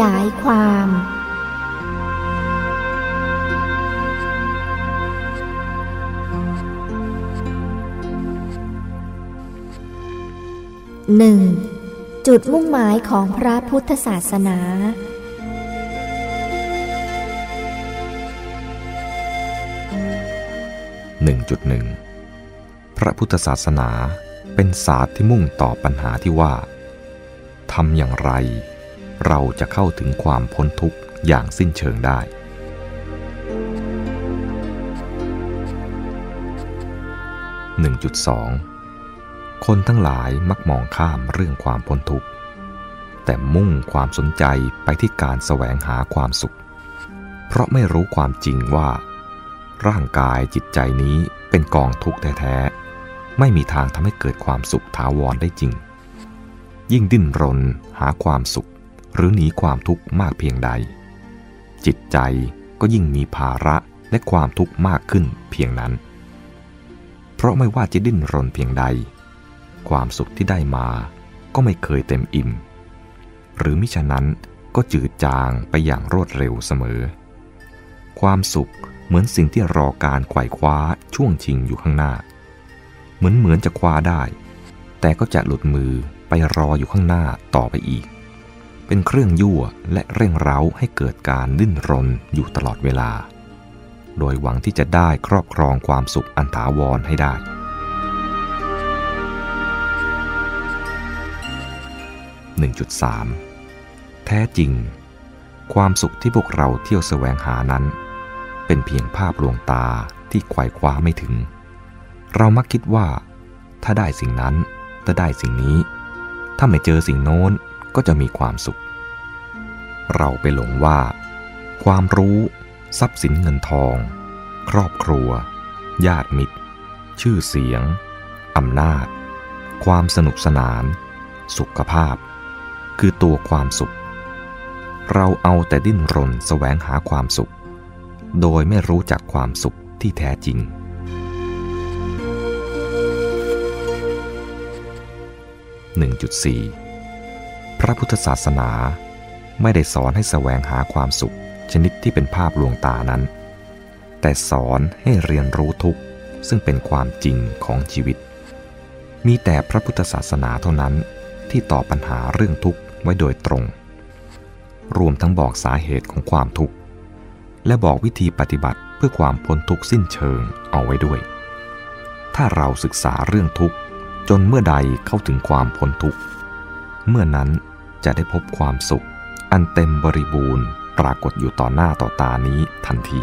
[0.00, 0.88] ยายความ
[11.16, 11.40] หนึ่ง
[12.26, 14.58] จุดมุ่งหมายของพระพุทธศาสนา
[21.34, 23.90] 1.1 พระพุทธศาสนา
[24.54, 26.54] เป็นศาสตร์ที่มุ่งตอบปัญหาที่ว่า
[27.72, 28.30] ทำอย่างไร
[29.26, 32.18] เราจะเข้าถึงความพ้นทุกข์อย่างสิ้นเชิงได้
[38.72, 42.26] 1.2 คนทั้งหลายมักมองข้ามเรื่องความพ้นทุกข์
[43.24, 44.44] แต่มุ่งความสนใจ
[44.84, 46.56] ไปที่การแสวงหาความสุข
[47.48, 48.88] เพราะไม่รู้ความจริงว่า
[49.88, 51.16] ร่างกายจิตใจนี้
[51.50, 55.72] เป็นกองทุกข์แท้ๆ ไม่มีทางทำให้เกิดความสุขถาวรได้จริง
[56.92, 57.60] ยิ่งดิ้นรน
[57.98, 58.68] หาความสุข
[59.14, 60.70] หรือหนีความทุกข์มากเพียงใด
[61.86, 62.18] จิตใจ
[62.80, 63.76] ก็ยิ่งมีภาระ
[64.10, 65.92] และความทุกข์มากขึ้นเพียงนั้น
[67.36, 68.84] เพราะไม่ว่าจะดิ้นรนเพียงใด
[69.88, 70.88] ความสุขที่ได้มา
[71.54, 72.50] ก็ไม่เคยเต็มอิ่ม
[73.58, 74.26] หรือมิฉะนั้น
[74.76, 77.00] ก็จืดจางไปอย่างรวดเร็วเสมอ
[78.20, 78.72] ความสุข
[79.06, 80.76] เหมือนสิ่งที่รอการไขว่คว้า
[81.14, 82.12] ช่วงชิงอยู่ข้างหน้า
[83.16, 84.22] เหมือนเหมือนจะคว้าได้
[85.00, 85.92] แต่ก็จะหลุดมือ
[86.28, 87.24] ไปรออยู่ข้างหน้า
[87.56, 88.04] ต่อไปอีก
[88.86, 89.60] เป็นเครื่องยั่ว
[89.92, 93.10] และเร่งเร้าให้เกิดการดิ้นรนอยู่ตลอดเวลา
[94.18, 97.34] โดยหวังที่จะได้ครอบครองความสุขอันถาวรให้ได้
[103.40, 104.72] 1.3 แท้จริง
[105.74, 107.84] ความสุขที่พวกเราเที่ยวแสวงหานั้น
[108.66, 109.86] เป็นเพียงภาพลวงตา
[110.30, 111.34] ที่ไขว่คว้าไม่ถึง
[112.36, 113.06] เรามักคิดว่า
[113.84, 114.54] ถ้าได้สิ่งนั้น
[115.06, 115.76] จะได้สิ่งนี้
[116.58, 117.52] ถ้าไม่เจอสิ่งโน้น
[117.94, 118.80] ก็จะมีความสุข
[120.16, 121.00] เราไปหลงว่า
[121.84, 122.38] ความรู้
[122.98, 123.96] ทรัพย์สินเงินทอง
[124.70, 125.28] ครอบครัว
[126.06, 126.56] ญาติมิตร
[127.20, 127.82] ชื่อเสียง
[128.56, 129.06] อำนาจ
[129.84, 130.84] ความสนุกสนาน
[131.58, 132.16] สุขภาพ
[132.98, 133.94] คือตัวความสุข
[135.14, 137.52] เราเอาแต่ดิ้นรนแสวงหาความสุข
[138.40, 140.58] โดยไม่รู้จักความสุขที่แท้จริง
[145.98, 146.83] 1.4พ
[147.86, 148.70] ระพุทธศาสนา
[149.62, 151.34] ไม่ได้สอนให้แสวงหาความสุข
[151.72, 153.22] ชนิดที่เป็นภาพลวงตานั้น
[154.20, 156.00] แต่สอนให้เรียนรู้ทุกข์
[156.48, 158.16] ซึ่งเป็นความจริงของชีวิต
[159.26, 160.94] มีแต่พระพุทธศาสนาเท่านั้น
[161.50, 163.64] ที่ตอบปัญหาเรื่องทุกข์ไว้โดยตรง
[164.98, 166.74] รวมทั้งบอกสาเหตุของความทุกข์
[167.66, 170.40] และบอกวิธีปฏิบัติเพื่อความพ้นทุกข์สิ้นเชิง
[170.72, 171.18] เอาไว้ด้วย
[172.34, 173.76] ถ้าเราศึกษาเรื่องทุกข์
[174.28, 176.18] จนเมื่อใดเข้าถึงความพ้นทุกข์
[177.08, 177.48] เมื่อนั้น
[178.04, 179.06] จะได้พบความสุข
[179.52, 180.66] อันเต็มบริบูรณ์
[180.98, 183.22] ปรากฏอยู่ต่อหน้าต่อตานี้ทันที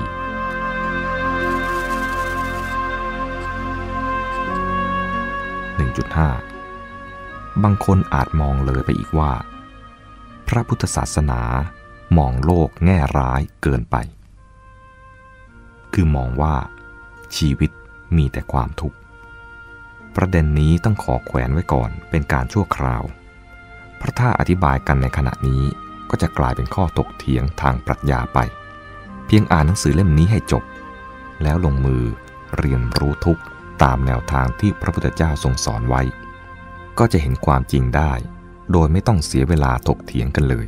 [6.01, 9.31] 1.5 บางคนอาจมองเลยไปอีกว่า
[10.47, 11.41] พระพุทธศาสนา
[12.17, 13.95] มองโลกแง่ร้ายเกินไป
[15.93, 16.55] คือมองว่า
[17.35, 17.71] ชีวิต
[18.17, 18.97] มีแต่ความทุกข์
[20.15, 23.03] ประเด็นนี้ต้องขอแขวนไว้ก่อนเป็นการชั่วคราว
[24.01, 25.63] เพราะถ้าอธิบายกันในขณะนี้
[26.09, 28.39] ก็จะกลายเป็นข้อตกเถียงทางปรัชญาไป
[29.27, 30.63] เพียงอ่านหนังสือเล่มนี้ให้จบ
[31.43, 32.03] แล้วลงมือ
[32.57, 33.39] เรียนรู้ทุก
[33.83, 36.01] ตามแนวทางที่พระพุทธเจ้าทรงสอนไว้
[36.99, 38.11] ก็จะเห็นความจริงได้
[38.71, 40.67] โดยไม่ต้องเสียเวลาถกเถียงกันเลย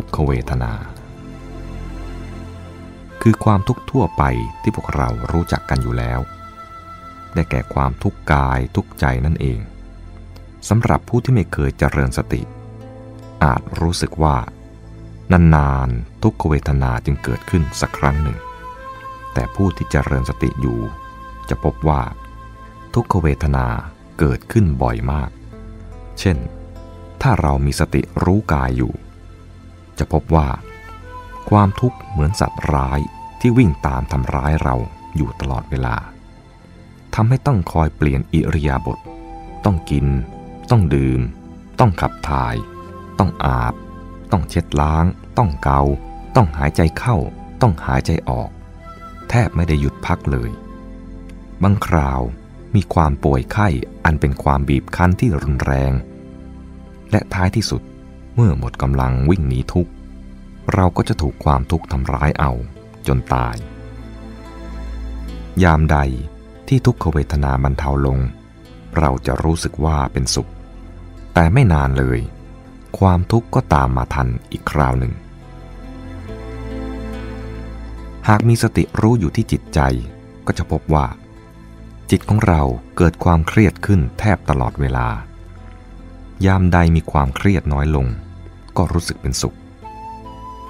[0.00, 0.72] ทุกขเวทนา
[3.22, 4.22] คือความทุกข์ทั่วไป
[4.62, 6.20] ที่พวกเรารู้จักกันอยู่แล้ว
[7.34, 9.58] ได้แก่ความทุกข์กายทุกข์ใจนั่นเอง
[10.68, 12.42] สำหรับผู้ที่ไม่เคยเจริญสติ
[13.44, 14.36] อาจรู้สึกว่า
[15.32, 18.38] นานๆทุกขเวทนาจึงเกิดขึ้นสักครั้งหนึ่ง
[19.34, 20.80] แต่ผู้ที่เจริญสติอยู่
[21.48, 22.02] จะพบว่า
[22.94, 23.66] ทุกขเวทนา
[24.18, 25.30] เกิดขึ้นบ่อยมาก
[26.18, 26.36] เช่น
[27.22, 28.94] ถ้าเรามีสติรู้กายอยู่
[29.98, 30.48] จะพบว่า
[31.50, 33.00] ความทุกข์เหมือนสัตว์ร้าย
[33.40, 34.74] ที่วิ่งตามทำร้ายเรา
[35.16, 35.96] อยู่ตลอดเวลา
[37.14, 38.98] ทำให้ต้องคอยเปลี่ยนอิริยาบถ
[39.64, 40.06] ต้องกิน
[40.70, 41.20] ต้องดื่ม
[41.80, 42.54] ต้องขับถ่าย
[43.18, 43.74] ต้องอาบ
[44.32, 45.04] ต้องเช็ดล้าง
[45.38, 45.80] ต้องเกา
[46.36, 47.16] ต้องหายใจเข้า
[47.62, 48.50] ต้องหายใจออก
[49.28, 50.50] แทบไม่ได้หยุดพักเลย
[51.62, 52.22] บางคราว
[52.74, 53.68] มีความป่วยไข้
[54.04, 55.92] อันเป็นความบีบคั้นที่รุนแรง
[57.10, 57.82] และท้ายที่สุด
[58.38, 59.92] เมื่อหมดกำลังวิ่งหนีทุกข์
[60.74, 62.52] เราก็จะถูกความทุกข์ทำร้ายเอา
[63.06, 63.56] จนตาย
[65.62, 65.98] ยามใด
[66.68, 68.18] ที่ทุกขเวทนาบรรเทาลง
[68.98, 70.50] เราจะรู้สึกว่าเป็นสุข
[71.34, 72.20] แต่ไม่นานเลย
[72.98, 75.12] ความทุกข์ก็ตามมาทันอีกคราวหนึ่ง
[78.28, 79.80] หากมีสติรู้อยู่ที่จิตใจ
[80.46, 81.06] ก็จะพบว่า
[82.10, 82.62] จิตของเรา
[82.96, 85.08] เกิดความเครียดขึ้นแทบตลอดเวลา
[86.46, 88.06] ยามใดมีความเครียดน้อยลง
[88.76, 89.56] ก็รู้สึกเป็นสุข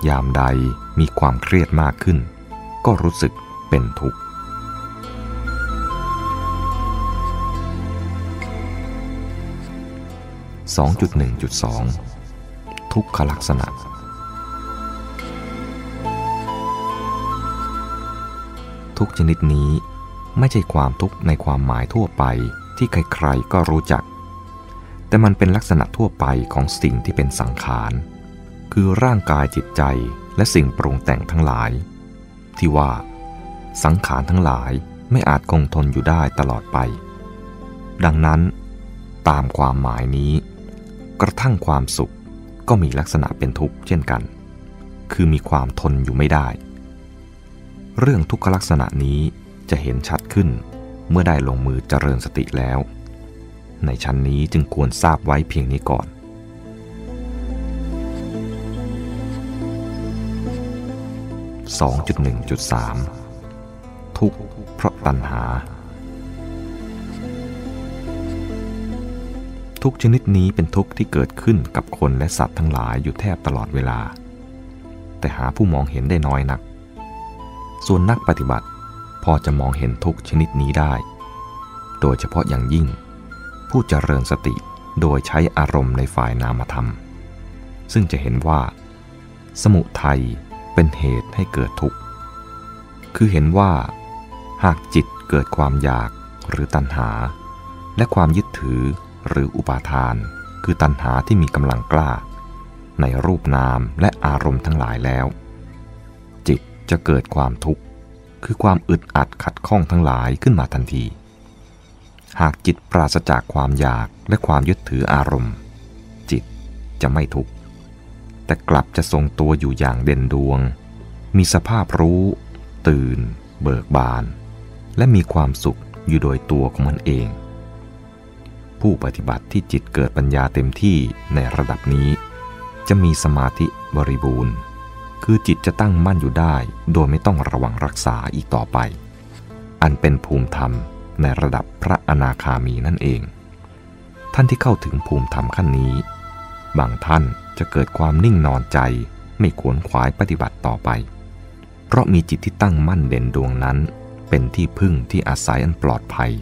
[0.08, 0.43] ยามใด
[0.99, 2.19] มีความเครียดมากขึ้น
[2.87, 3.32] ก็รู้สึก
[3.69, 4.19] เป็นทุกข์
[10.76, 13.67] 2.1.2 ทุกขลักษณะ
[18.99, 19.70] ทุกชนิดนี้
[20.38, 22.25] ไม่ใช่ความทุกข์ในความหมายทั่วไป
[22.76, 24.03] ที่ใครๆก็รู้จัก
[25.08, 27.93] แต่มันเป็นลักษณะทั่วไปของสิ่งที่เป็นสังขาร
[28.73, 29.82] คือร่างกายจิตใจ
[30.37, 31.70] และสิ่งปรุงแต่งทั้งหลาย
[32.58, 32.91] ที่ว่า
[33.85, 34.73] สังขารทั้งหลาย
[35.12, 36.79] ไม่อาจคงทนอยู่ได้ตลอดไป
[38.05, 38.41] ดังนั้น
[39.29, 40.32] ตามความหมายนี้
[41.20, 42.12] กระทั่งความสุข
[42.69, 44.23] ก็มีลักษณะเป็นทุกข์เช่นกัน
[45.12, 46.49] คือมีความทนอยู่ไม่ได้
[48.00, 49.20] เรื่องทุกขลักษณะนี้
[49.70, 50.49] จะเห็นชัดขึ้น
[51.11, 52.79] เมื่อได้ลงมือเจริญสติแล้ว
[53.87, 56.06] ในชั้นนี้จึงควรทราบไว้เพียงนี้ก่อน
[61.81, 64.34] 2.1.3 ทุก
[64.75, 65.44] เพราะตัณหา
[69.82, 74.00] ทุกชนิดนี้เป็นทุกข์ที่เกิดขึ้นกับคนและสัตว์ทั้งหลายอยู่แทบตลอดเวลา
[75.19, 76.61] แต่หาผู้มองเห็นได้น้อยนัก
[77.87, 78.67] ส่วนนักปฏิบัติ
[79.25, 80.93] พอจะมองเห็นทุกชนิดนี้ได้
[82.00, 82.87] โดยเฉพาะอย่างยิ่ง
[83.78, 84.55] ผู้เจริญสติ
[85.00, 86.88] โดยใช้อารมณ์ในฝ่ายนามธรรม
[87.93, 88.61] ซึ่งจะเห็นว่า
[89.62, 90.20] สมุทัย
[90.75, 91.99] เป็นเหตุให้เกิดทุกข์
[93.17, 93.73] คือเห็นว่า
[94.64, 96.11] หากจิตเกิดความอยาก
[96.50, 97.11] หรือตัณหา
[97.96, 98.82] และความยึดถือ
[99.28, 100.17] หรืออุปาทาน
[100.64, 102.11] คือตัณหาที่มีกำลังกล้า
[103.00, 105.26] ในรูปนามและอารมณ์ทั้งหลายแล้ว
[106.49, 107.82] จิตจะเกิดความทุกข์
[108.44, 111.06] คือความอึดอัดขัดข้องทั้งหลายขึ้นมาทันที
[112.41, 115.55] หากจิตปราศจากความอยากและความยึดถืออารมณ์
[116.31, 116.43] จิต
[117.03, 117.50] จะไม่ทุกข์
[118.47, 120.59] แต่กลับจะทรงตัวอยู่อย่างเด่นดวง
[121.37, 122.22] มีสภาพรู้
[122.89, 123.19] ตื่น
[123.63, 124.25] เบิกบาน
[124.96, 127.29] และมีความสุขอยู่โดยตัวของมันเอง
[128.81, 130.99] ผู้ปฏิบัติที่จิตเกิดปัญญาเต็มที่
[131.34, 132.08] ในระดับนี้
[132.89, 134.55] จะมีสมาธิบริบูรณ์
[135.25, 136.56] คือจิตจะตั้งมั่นอยู่ได้
[136.93, 138.79] โดยไม่ต้องระวังรักษาอีกต่อไป
[139.82, 140.72] อันเป็นภูมิธรรม
[141.23, 143.20] ในระดับพระอนาคามีนั่นเอง
[144.35, 145.94] ท่านที่เข้าถึงภูมิธรรมขั้นนี้
[146.79, 147.25] บางท่าน
[147.58, 148.79] จะเกิดความนิ่งนอนใจ
[149.39, 150.91] ไม่ขวนขวายปฏิบัติต่อไป
[151.87, 153.79] เพราะมีจิตที่ตั้งมั่นเด่นดวงนั้น
[154.29, 156.32] เป็นที่พึ่งที่อาศัยอันปลอดภัย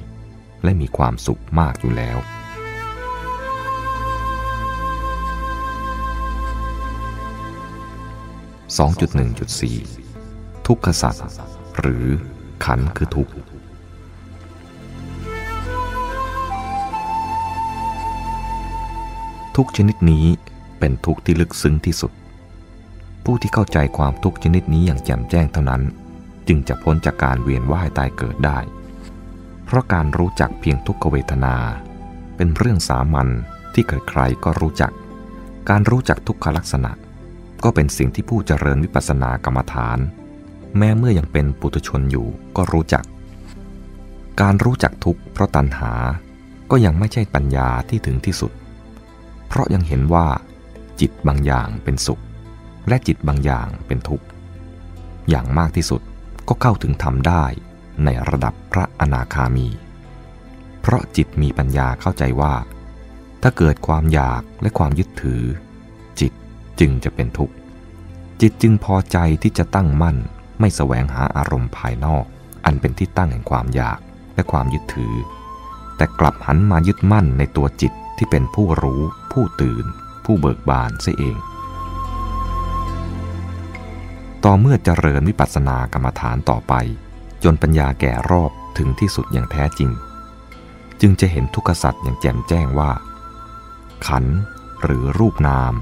[0.62, 2.18] และมีความสุขมากอยู่แล้ว
[8.78, 11.24] 2.1.4 ทุกขสัตว์
[11.78, 12.06] หรือ
[12.64, 13.32] ขันคือทุกข์
[19.56, 20.26] ทุกชนิดนี้
[20.78, 22.12] เป็นทุกข์ที่ลึกซึ้งที่สุด
[23.24, 25.82] ผู้ที่เข้าใจความทุกข์ชนิดนี้อย่างแจ่มแจ้งเท่านั้น
[26.48, 28.58] จึงจะพ้นจากการเวียนว่ายตายเกิดได้
[29.64, 31.56] เพราะการรู้จักเพียงทุกขเวทนา
[32.36, 33.28] เป็นเรื่องสามัญ
[33.74, 34.92] ที่ใครๆก็รู้จัก
[35.68, 36.92] การรู้จักทุกขลักษณะ
[37.64, 39.98] ก็เป็นสิ่งที่ผู้เจริญวิปัสสนากรรมฐาน
[40.78, 43.04] แม้เมื่อยังเป็นปุถุชนอยู่ก็รู้จัก
[44.40, 45.92] การรู้จักทุกข์เพราะตัณหา
[46.70, 48.52] ก็ยังไม่ใช่ปัญญาที่ถึงที่สุด
[49.56, 50.26] ราะยังเห็นว่า
[51.00, 52.22] จิตบางอย่างเป็นสุข
[52.88, 54.26] และจิตบางอย่างเป็นทุกข์
[55.28, 56.00] อย่างมากที่สุด
[56.48, 57.44] ก็เข้าถึงธรรมได้
[58.04, 59.68] ในระดับพระอนาคามี
[60.80, 62.54] เพราะจิตมีปัญญาเข้าใจว่า
[63.42, 65.42] ถ้าเกิดความอยากและความยึดถือ
[66.20, 66.32] จิต
[66.80, 67.54] จึงจะเป็นทุกข์
[68.40, 70.16] จิตจึงพอใจที่จะตั้งมั่น
[70.60, 72.24] ไม่แสวงหาอารมณ์ภายนอก
[72.64, 73.98] อันเป็นที่ตั้งแห่งความอยาก
[74.34, 75.14] และความยึดถือ
[75.96, 79.02] แต่กลับหันมายึดมั่นในตัวจิตที่เป็นผู้รู้
[79.34, 79.84] ผู้ตื่น
[80.24, 81.36] ผู้เบิกบานเสียเอง
[84.44, 86.74] ต่อเมื่อเจริญวิปัสสนากรรมฐานต่อไป
[87.44, 89.90] จนปัญญาแก่รอบถึงที่สุดอย่างแท้จริง
[91.00, 92.90] จึงจะเห็นทุกขสัตว์อย่างแจ่มแจ้งว่า
[94.06, 94.24] ขัน
[94.82, 95.74] หรือรูปนาม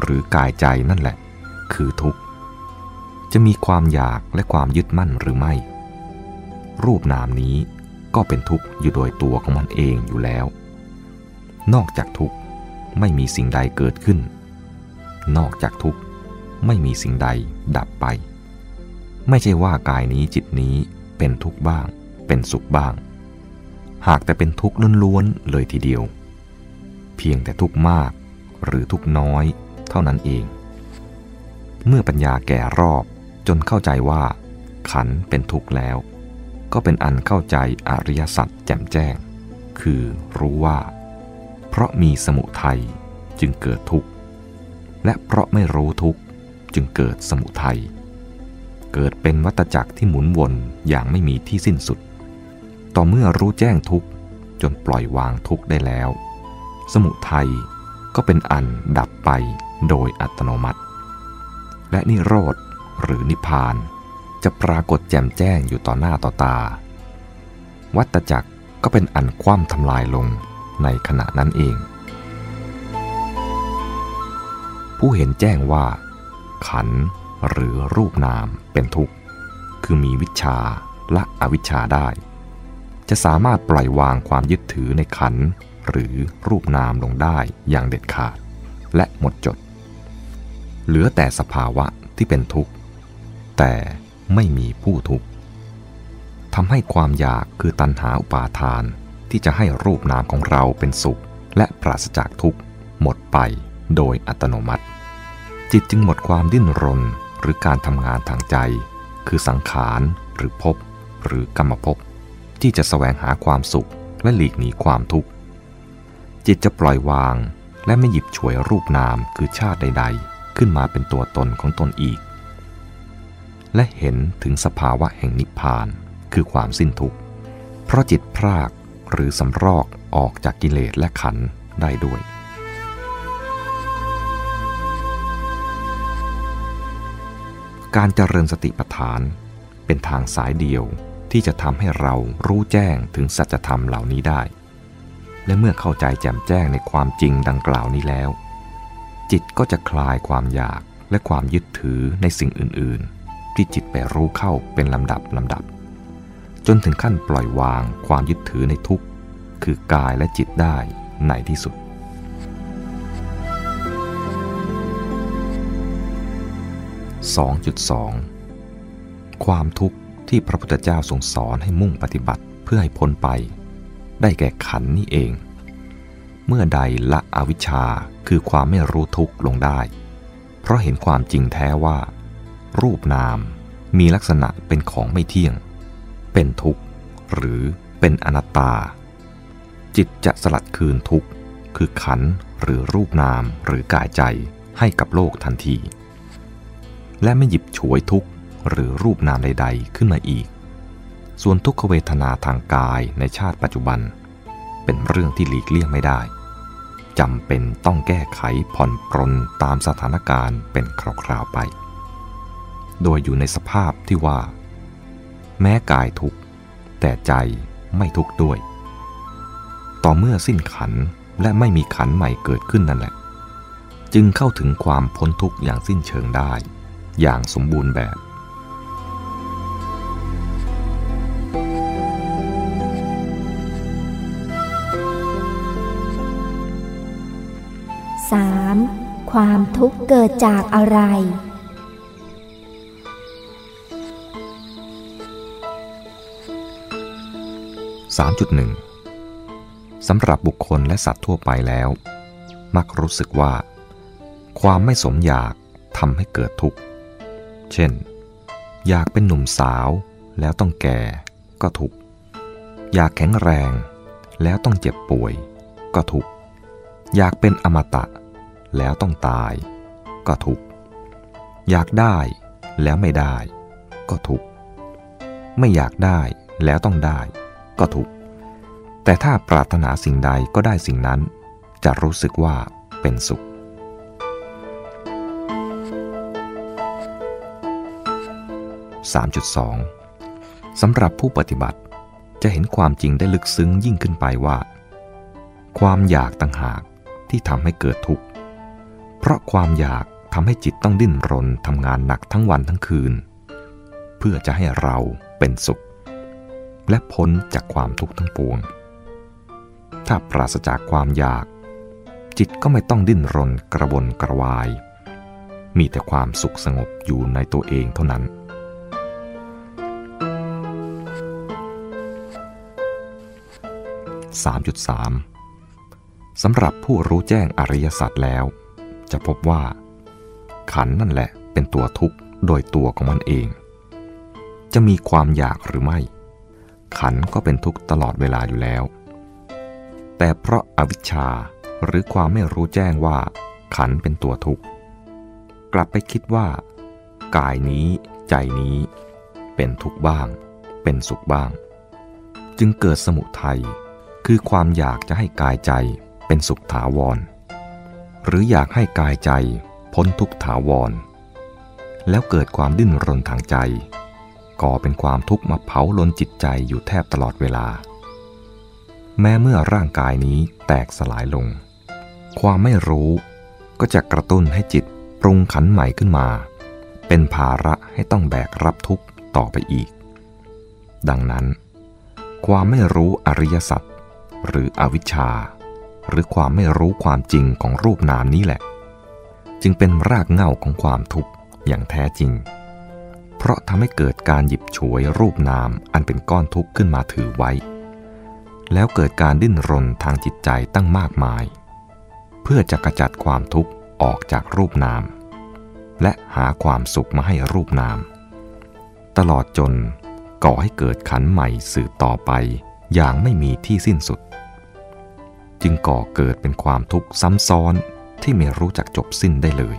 [0.00, 1.16] หรือกายใจนั่นแหละ
[1.74, 2.20] คือทุกข์
[3.32, 5.54] จะมีความอยากและความยึดมั่นหรือไม่
[6.84, 7.56] รูปนามนี้
[8.14, 10.46] ก็เป็นทุกข์อยู่โดยตัวของมันเองอยู่แล้ว
[11.74, 12.36] นอกจากทุกข์
[13.00, 14.18] ไม่มีสิ่งใดเกิดขึ้น
[15.36, 16.00] นอกจากทุกข์
[16.66, 17.28] ไม่มีสิ่งใด
[17.76, 18.06] ดับไป
[19.28, 20.74] ไม่ใช่ว่ากายนี้จิตนี้
[21.18, 21.86] เป็นทุกข์บ้าง
[22.26, 22.94] เป็นสุขบ้าง
[24.08, 26.02] หากแต่เป็นทุกข์ล้วนๆเลยทีเดียว
[27.16, 28.10] เพียงแต่ทุกข์มาก
[28.64, 29.44] หรือทุกข์น้อย
[29.90, 30.44] เท่านั้นเอง
[31.86, 33.04] เมื่อปัญญาแก่รอบ
[33.48, 34.22] จนเข้าใจว่า
[34.90, 35.96] ขันเป็นทุกข์แล้ว
[36.72, 37.56] ก็เป็นอันเข้าใจ
[37.88, 39.14] อริยสัจแจ่มแจ้ง
[39.80, 40.02] คือ
[40.38, 40.78] รู้ว่า
[41.70, 42.80] เพราะมีสมุทัย
[43.40, 44.08] จึงเกิดทุกข์
[45.04, 46.20] และเพราะไม่รู้ทุกข์
[46.74, 47.78] จึงเกิดสมุทัย
[48.94, 50.52] เกิดเป็นวัตจักรที่หมุนวน
[50.88, 51.98] อย่างไม่มีที่สิ้นสุด
[52.94, 54.08] ต่อเมื่อรู้แจ้งทุกข์
[54.62, 56.08] จนปล่อยวางทุกข์ได้แล้ว
[56.92, 57.48] สมุทัย
[58.14, 58.64] ก็เป็นอัน
[58.98, 59.30] ดับไป
[59.88, 60.80] โดยอัตโนมัติ
[61.90, 62.54] และนิโรธ
[63.02, 63.76] หรือนิพพาน
[64.44, 66.56] จะปรากฏแจ่มแจ้งอยู่ต่อหน้าต่อตา
[67.96, 68.50] วัตจักร
[68.82, 70.26] ก็เป็นอันคว่ำทำลายลง
[70.82, 71.76] ในขณะนั้นเอง
[74.98, 75.86] ผู้เห็นแจ้งว่า
[76.68, 76.88] ขัน
[77.48, 79.14] หรือรูปนามเป็นทุกข์
[79.84, 80.58] คือมีวิชา
[81.16, 82.08] ละอวิชชาได้
[83.08, 85.34] จะสามารถปล่อยวางความยึดถือในขัน
[85.90, 86.14] หรือ
[86.48, 87.38] รูปนามลงได้
[87.70, 88.36] อย่างเด็ดขาด
[88.96, 89.56] และหมดจด
[90.86, 92.72] เหลือแต่สภาวะที่เป็นทุกข์
[93.58, 93.74] แต่
[94.34, 95.26] ไม่มีผู้ทุกข์
[96.54, 98.84] ทำให้ความอยากคือตัณหาอุปาทาน
[99.30, 101.20] ที่จะให้รูปนามของเราเป็นสุข
[101.56, 102.58] และปราศจากทุกข์
[103.02, 103.38] หมดไป
[103.96, 104.84] โดยอัตโนมัติ
[105.72, 107.02] จิตจึงหมดความดิ้นรน
[107.40, 108.56] หรือการทำงานทางใจ
[109.28, 110.00] คือสังขาร
[110.36, 110.76] หรือภพ
[111.26, 111.96] หรือกรรมภพ
[112.60, 113.88] ที่จะแสวงหาความสุข
[114.22, 115.28] และหลีกหนีความทุกข์
[116.46, 117.36] จิตจะปล่อยวาง
[117.86, 122.18] และไม่หยิบฉวยรูปนามคือชาติใด ๆ ขึ้นมาเป็นตัวตนของตนอีก
[123.74, 125.86] และเห็นถึงสภาวะแห่งนิพพาน
[126.32, 127.16] คือความสิ้นทุกข์
[127.84, 128.70] เพราะจิตพราก
[129.10, 129.86] หรือสำรอก
[130.16, 131.36] ออกจากกิเลสและขัน
[131.80, 132.20] ได้ด้วย
[137.96, 139.20] การเจริญสติปัฏฐาน
[139.86, 140.84] เป็นทางสายเดียว
[141.30, 142.14] ที่จะทำให้เรา
[142.46, 144.42] รู้แจ้งถึงสัจธรรมเหล่านี้ได้
[145.46, 148.30] และเมื่อเข้าใจแจ่มแจ้งในความจริงดังกล่าวนี้แล้ว
[149.30, 155.62] จิตก็จะคลายความอยากและความยึดถือในสิ่งอื่น ๆ ที่จิตไปรู้เข้าเป็นลำดับลำดับ
[156.66, 159.04] จนถึงขั้นปล่อยวางความยึดถือในทุกข์
[159.62, 160.76] คือกายและจิตได้
[161.28, 161.74] ในที่สุด
[168.18, 169.96] 2.2 ความทุกข์
[170.28, 173.28] ที่พระพุทธเจ้าทรงสอนให้มุ่งปฏิบัติเพื่อให้พ้นไป
[174.22, 175.32] ได้แก่ขันนี่เอง
[176.46, 176.80] เมื่อใด
[177.12, 177.84] ละอวิชชา
[178.28, 179.80] คือความไม่รู้ทุกข์ลงได้
[180.62, 181.98] เพราะเห็นความจริงแท้ว่า
[182.82, 183.38] รูปนาม
[183.98, 185.54] มีลักษณะเป็นของไม่เที่ยง
[186.38, 186.82] เป็นทุกข์
[187.34, 187.62] หรือ
[188.00, 188.72] เป็นอนัตตา
[189.96, 191.28] จิตจะสลัดคืนทุกข์
[191.76, 192.20] คือขัน
[192.62, 194.22] หรือรูปนามหรือกายใจ
[194.78, 195.76] ให้กับโลกทันที
[197.22, 198.28] และไม่หยิบฉวยทุกข์
[198.68, 200.46] หรือรูปนามใด ๆ ขึ้นมาอีก
[201.42, 204.00] ส่วนทุกขเวทนาทางกายในชาติปัจจุบัน
[204.84, 206.20] เป็นเรื่องที่หลีกเลี่ยงไม่ได้
[207.18, 208.40] จำเป็นต้องแก้ไข
[208.74, 211.58] ผ่อนปรนตามสถานการณ์เป็นคราวๆไป
[213.02, 214.38] โดยอยู่ในสภาพที่ว่า
[215.62, 216.38] แม้กายทุกข์
[217.00, 217.32] แต่ใจ
[217.96, 218.58] ไม่ทุกข์ด้วย
[220.04, 220.92] ต่อเมื่อสิ้นขัน
[221.42, 223.14] และไม่มีขันใหม่เกิดขึ้นนั่นแหละ
[224.14, 226.52] จึงเข้าถึงความพ้นทุกข์อย่างสิ้นเชิงได้
[227.20, 228.16] อย่างสมบูรณ์แบบ
[239.32, 241.00] ความทุกข์เกิดจากอะไร
[248.16, 251.88] 3.1 สำหรับบุคคลและสัตว์ทั่วไปแล้ว
[252.76, 253.52] มักรู้สึกว่า
[254.60, 255.54] ความไม่สมอยาก
[255.98, 256.78] ทำให้เกิดทุกข์
[257.72, 257.92] เช่น
[258.88, 259.88] อยากเป็นหนุ่มสาว
[260.40, 261.00] แล้วต้องแก่
[261.62, 261.96] ก็ทุกข์
[262.94, 263.72] อยากแข็งแรง
[264.42, 265.32] แล้วต้องเจ็บป่วย
[265.94, 266.30] ก็ทุกข์
[267.16, 268.04] อยากเป็นอมตะ
[268.76, 269.52] แล้วต้องตาย
[270.26, 270.64] ก็ทุกข์
[271.70, 272.16] อยากได้
[272.82, 273.36] แล้วไม่ได้
[274.10, 274.46] ก็ทุกข์
[275.58, 276.20] ไม่อยากได้
[276.64, 277.20] แล้วต้องได้
[277.80, 278.12] ก็ทุกข์
[279.04, 281.20] แต่ถ้าปรารถนาสิ่งใดก็ได้สิ่งนั้น
[281.84, 282.56] จะรู้สึกว่า
[283.00, 283.42] เป็นสุข
[289.86, 291.78] 3.2 สำหรับผู้ปฏิบัติ
[292.42, 294.58] จะเห็นความจริงได้ลึกซึ้งยิ่งขึ้นไปว่า
[295.78, 296.82] ความอยากต่างหาก
[297.30, 298.24] ที่ทำให้เกิดทุกข์
[299.18, 300.04] เพราะความอยาก
[300.34, 303.12] ทำให้จิตต้องดิ้นรนทำงานหนักทั้งวันทั้งคืน
[304.18, 304.96] เพื่อจะให้เรา
[305.38, 305.82] เป็นสุข
[306.90, 308.58] และพ้นจากความทุกข์ทั้งปวง
[310.06, 311.44] ถ้าปราศจากความอยาก
[312.38, 314.68] จิตก็ไม่ต้องดิ้นรนกระวนกระวาย
[315.78, 318.22] มีแต่ความสุขสงบอยู่ในตัวเองเท่านั้น
[325.46, 328.44] 3.3 สำหรับผู้รู้แจ้งอริยสัจแล้ว
[329.12, 329.62] จะพบว่า
[330.72, 332.16] ขันนั่นแหละเป็นตัวทุกข์
[332.46, 333.46] โดยตัวของมันเอง
[334.74, 335.98] จะมีความอยากหรือไม่
[336.98, 338.82] ขันก็เป็นทุกข์ตลอดเวลาอยู่แล้ว
[340.18, 341.28] แต่เพราะอาวิชชา
[341.84, 343.18] หรือความไม่รู้แจ้งว่า
[343.76, 344.62] ขันเป็นตัวทุกข์
[345.74, 346.46] กลับไปคิดว่า
[347.36, 347.86] กายนี้
[348.28, 348.76] ใจนี้
[349.56, 350.28] เป็นทุกข์บ้าง
[350.82, 351.50] เป็นสุขบ้าง
[352.58, 353.60] จึงเกิดสมุทัย
[354.26, 355.72] คือความอยากจะให้กายใจ
[356.26, 357.18] เป็นสุขถาวร
[358.26, 359.30] หรืออยากให้กายใจ
[359.94, 360.92] พ้นทุกถาวร
[362.10, 363.56] แล้วเกิดความดิ้นรนทางใจ
[364.62, 367.66] ก่อเป็นความทุกข์มาเผาลนจิตใจอยู่แทบตลอดเวลา
[369.20, 371.46] แม้เมื่อร่างกายนี้แตกสลายลง
[372.40, 373.10] ความไม่รู้
[373.80, 374.84] ก็จะกระตุ้นให้จิต
[375.20, 376.28] ปรุงขันใหม่ขึ้นมา
[377.08, 379.04] เป็นภาระให้ต้องแบกรับทุกข์
[379.36, 379.88] ต่อไปอีก
[381.08, 381.44] ดังนั้น
[382.46, 383.82] ความไม่รู้อริยสัจ
[384.46, 385.30] หรืออวิชชา
[386.08, 388.60] หรือความไม่รู้ความจริงของรูปนามนี้แหละ
[389.62, 391.30] จึงเป็นรากเหง้าของความทุกข์
[391.66, 392.30] อย่างแท้จริง
[393.38, 397.52] เพราะทำให้เกิดการหยิบฉวยรูปนามอันเป็นก้อนทุกข์ขึ้นมาถือไว้
[398.72, 401.44] แล้วเกิดการดิ้นรนทางจิตใจตั้งมากมาย
[402.42, 403.70] เพื่อจะกระจัดความทุกข์
[404.02, 405.02] ออกจากรูปนาม
[406.02, 407.98] และหาความสุขมาให้รูปนาม
[409.18, 409.72] ตลอดจน
[410.44, 412.30] ก่อให้เกิดขันใหม่สืบต่อไป
[412.94, 414.20] อย่างไม่มีที่สิ้นสุด
[415.62, 417.74] จึงก่อเกิดเป็นความทุกข์ซ้ำซ้อน
[418.22, 419.76] ที่ไม่รู้จักจบสิ้นได้เลย